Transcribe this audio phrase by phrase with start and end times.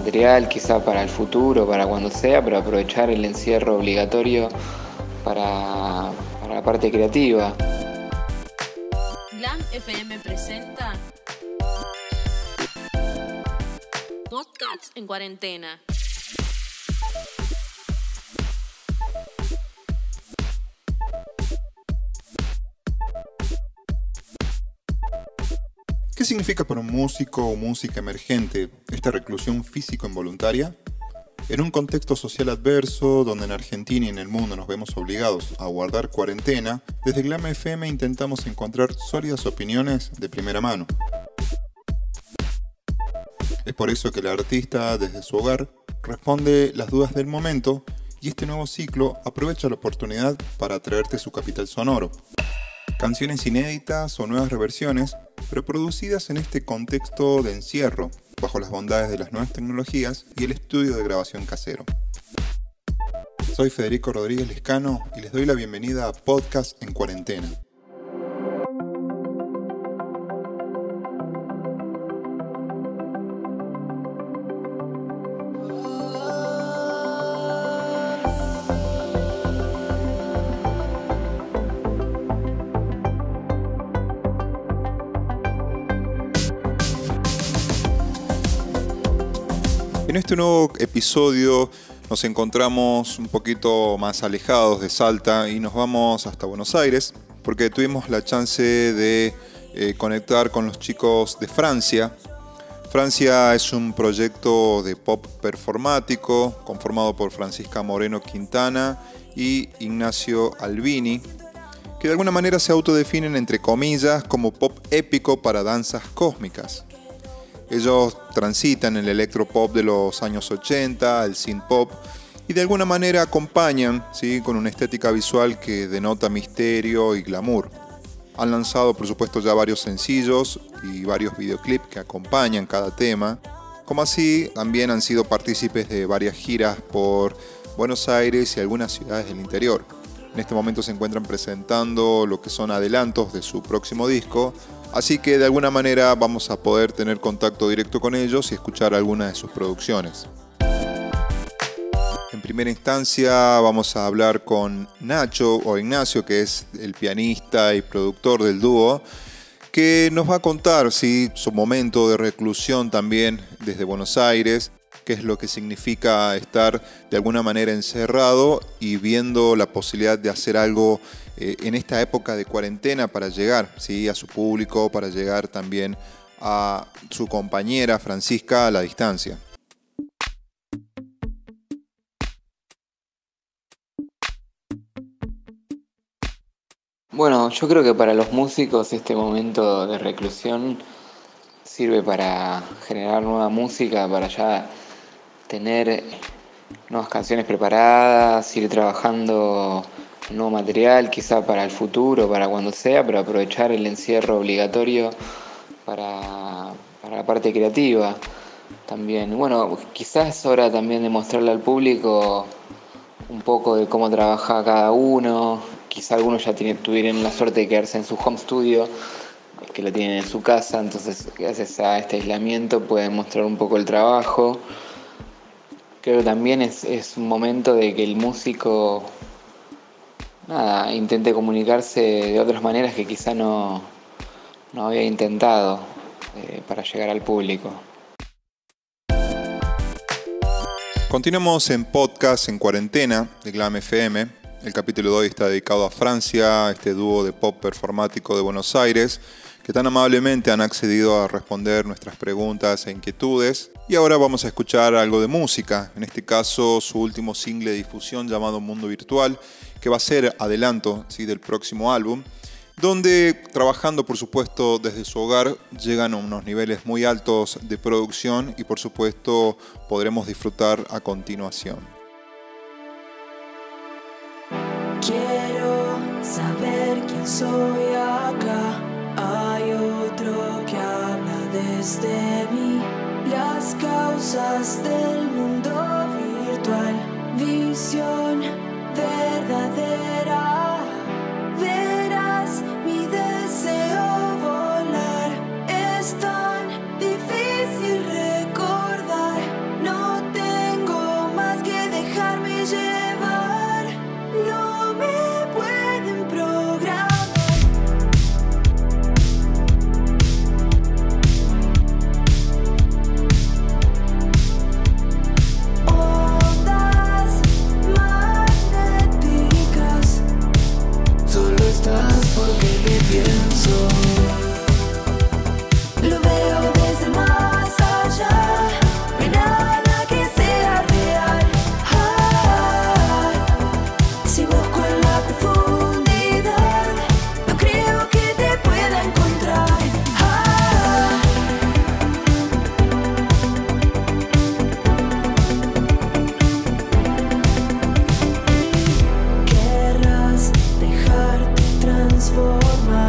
[0.00, 4.48] material, quizá para el futuro, para cuando sea, pero aprovechar el encierro obligatorio
[5.22, 6.10] para,
[6.48, 7.52] la parte creativa.
[9.32, 10.94] Glam FM presenta
[14.30, 15.82] Podcasts en cuarentena.
[26.20, 30.76] ¿Qué significa para un músico o música emergente esta reclusión físico involuntaria?
[31.48, 35.54] En un contexto social adverso, donde en Argentina y en el mundo nos vemos obligados
[35.58, 40.86] a guardar cuarentena, desde Glam FM intentamos encontrar sólidas opiniones de primera mano.
[43.64, 47.82] Es por eso que el artista, desde su hogar, responde las dudas del momento
[48.20, 52.12] y este nuevo ciclo aprovecha la oportunidad para traerte su capital sonoro.
[53.00, 55.16] Canciones inéditas o nuevas reversiones
[55.48, 58.10] pero producidas en este contexto de encierro,
[58.42, 61.86] bajo las bondades de las nuevas tecnologías y el estudio de grabación casero.
[63.54, 67.48] Soy Federico Rodríguez Lescano y les doy la bienvenida a Podcast en Cuarentena.
[90.30, 91.68] Este nuevo episodio
[92.08, 97.68] nos encontramos un poquito más alejados de Salta y nos vamos hasta Buenos Aires porque
[97.68, 99.34] tuvimos la chance de
[99.74, 102.14] eh, conectar con los chicos de Francia.
[102.92, 109.00] Francia es un proyecto de pop performático conformado por Francisca Moreno Quintana
[109.34, 111.20] y Ignacio Albini,
[111.98, 116.84] que de alguna manera se autodefinen entre comillas como pop épico para danzas cósmicas.
[117.70, 121.92] Ellos transitan el electropop de los años 80, el synth pop,
[122.48, 124.40] y de alguna manera acompañan ¿sí?
[124.40, 127.70] con una estética visual que denota misterio y glamour.
[128.36, 133.38] Han lanzado por supuesto ya varios sencillos y varios videoclips que acompañan cada tema,
[133.84, 137.36] como así también han sido partícipes de varias giras por
[137.76, 139.84] Buenos Aires y algunas ciudades del interior.
[140.32, 144.54] En este momento se encuentran presentando lo que son adelantos de su próximo disco,
[144.92, 148.92] Así que de alguna manera vamos a poder tener contacto directo con ellos y escuchar
[148.92, 150.26] algunas de sus producciones.
[152.32, 157.82] En primera instancia vamos a hablar con Nacho o Ignacio, que es el pianista y
[157.82, 159.02] productor del dúo,
[159.70, 164.72] que nos va a contar si su momento de reclusión también desde Buenos Aires,
[165.10, 170.30] qué es lo que significa estar de alguna manera encerrado y viendo la posibilidad de
[170.30, 171.00] hacer algo
[171.36, 174.08] eh, en esta época de cuarentena para llegar ¿sí?
[174.08, 175.96] a su público, para llegar también
[176.40, 179.36] a su compañera Francisca a la distancia.
[187.10, 190.78] Bueno, yo creo que para los músicos este momento de reclusión
[191.64, 194.70] sirve para generar nueva música, para ya
[195.50, 196.04] tener
[196.88, 199.82] nuevas canciones preparadas, ir trabajando
[200.30, 205.10] nuevo material, quizá para el futuro, para cuando sea, pero aprovechar el encierro obligatorio
[205.84, 206.72] para,
[207.10, 208.14] la parte creativa
[208.86, 209.36] también.
[209.36, 212.46] Bueno, quizás es hora también de mostrarle al público
[213.28, 215.60] un poco de cómo trabaja cada uno.
[215.88, 218.86] Quizá algunos ya tuvieron la suerte de quedarse en su home studio,
[219.72, 223.76] que lo tienen en su casa, entonces gracias a este aislamiento pueden mostrar un poco
[223.76, 224.60] el trabajo.
[226.02, 229.04] Creo que también es, es un momento de que el músico
[230.48, 233.82] nada, intente comunicarse de otras maneras que quizá no,
[234.72, 235.80] no había intentado
[236.36, 237.70] eh, para llegar al público.
[241.10, 244.26] Continuamos en podcast en cuarentena de Glam FM.
[244.62, 248.74] El capítulo de hoy está dedicado a Francia, este dúo de pop performático de Buenos
[248.74, 249.20] Aires,
[249.62, 253.70] que tan amablemente han accedido a responder nuestras preguntas e inquietudes.
[253.88, 257.76] Y ahora vamos a escuchar algo de música, en este caso su último single de
[257.76, 259.38] difusión llamado Mundo Virtual,
[259.80, 261.26] que va a ser adelanto ¿sí?
[261.26, 262.22] del próximo álbum,
[262.80, 268.54] donde trabajando por supuesto desde su hogar llegan a unos niveles muy altos de producción
[268.56, 269.58] y por supuesto
[269.88, 271.78] podremos disfrutar a continuación.
[275.00, 277.94] Quiero saber quién soy
[281.80, 282.78] desde mí.
[283.30, 284.99] Las causas del
[352.28, 352.99] for my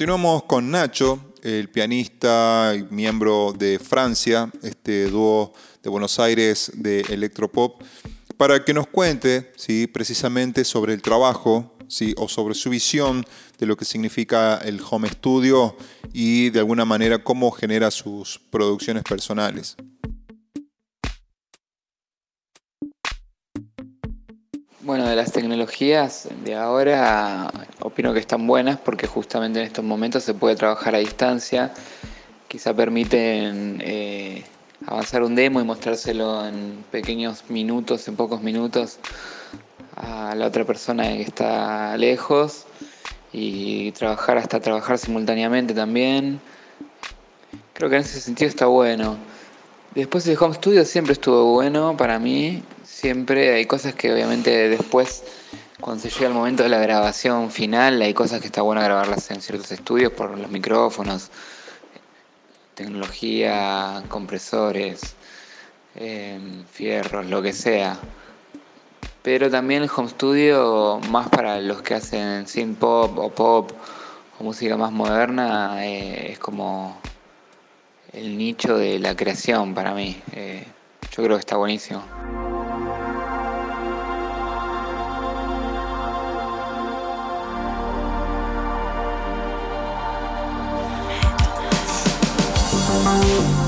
[0.00, 5.52] Continuamos con Nacho, el pianista y miembro de Francia, este dúo
[5.82, 7.82] de Buenos Aires de electropop,
[8.38, 9.86] para que nos cuente ¿sí?
[9.86, 12.14] precisamente sobre el trabajo ¿sí?
[12.16, 13.26] o sobre su visión
[13.58, 15.76] de lo que significa el home studio
[16.14, 19.76] y de alguna manera cómo genera sus producciones personales.
[24.90, 27.48] Bueno, de las tecnologías de ahora
[27.78, 31.72] opino que están buenas porque justamente en estos momentos se puede trabajar a distancia,
[32.48, 34.42] quizá permiten eh,
[34.84, 38.98] avanzar un demo y mostrárselo en pequeños minutos, en pocos minutos
[39.94, 42.64] a la otra persona que está lejos
[43.32, 46.40] y trabajar hasta trabajar simultáneamente también.
[47.74, 49.18] Creo que en ese sentido está bueno.
[49.94, 52.64] Después el home studio siempre estuvo bueno para mí,
[53.00, 55.24] siempre hay cosas que obviamente después,
[55.80, 59.30] cuando se llega el momento de la grabación final, hay cosas que está bueno grabarlas
[59.30, 61.30] en ciertos estudios por los micrófonos,
[62.74, 65.14] tecnología, compresores,
[65.96, 66.38] eh,
[66.70, 67.98] fierros, lo que sea.
[69.22, 73.70] Pero también el home studio, más para los que hacen synth pop o pop
[74.38, 77.00] o música más moderna, eh, es como
[78.12, 80.20] el nicho de la creación para mí.
[80.32, 80.66] Eh,
[81.16, 82.02] yo creo que está buenísimo.
[93.10, 93.59] Lo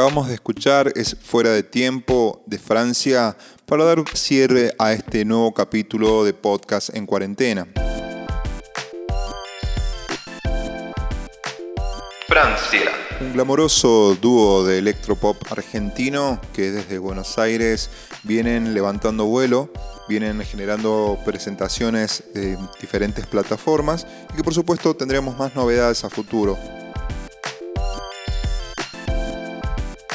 [0.00, 5.52] acabamos de escuchar es Fuera de Tiempo de Francia para dar cierre a este nuevo
[5.52, 7.68] capítulo de podcast en cuarentena.
[12.26, 12.80] Francia.
[13.20, 17.90] Un glamoroso dúo de electropop argentino que desde Buenos Aires
[18.22, 19.70] vienen levantando vuelo,
[20.08, 26.56] vienen generando presentaciones de diferentes plataformas y que por supuesto tendremos más novedades a futuro.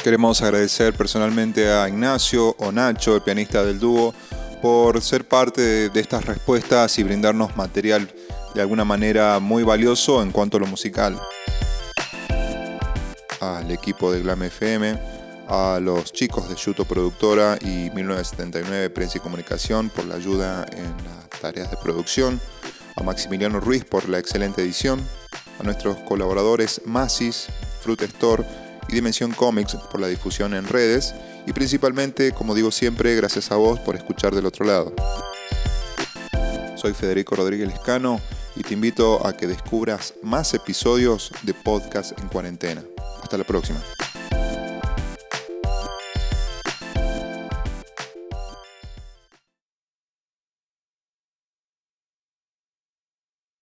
[0.06, 4.14] Queremos agradecer personalmente a Ignacio o Nacho, el pianista del dúo,
[4.62, 8.08] por ser parte de, estas respuestas y brindarnos material
[8.54, 11.20] de alguna manera muy valioso en cuanto a lo musical.
[13.40, 15.00] Al equipo de Glam FM,
[15.48, 20.86] a los chicos de Yuto Productora y 1979 Prensa y Comunicación por la ayuda en
[21.04, 22.40] las tareas de producción,
[22.96, 25.02] a Maximiliano Ruiz por la excelente edición,
[25.60, 27.48] a nuestros colaboradores Masis,
[27.82, 28.46] Fruit Store
[28.90, 31.14] y Dimensión Comics por la difusión en redes
[31.46, 34.94] y principalmente, como digo siempre, gracias a vos por escuchar del otro lado.
[36.76, 38.20] Soy Federico Rodríguez Lescano
[38.56, 42.84] y te invito a que descubras más episodios de Podcast en Cuarentena.
[43.22, 43.82] Hasta la próxima.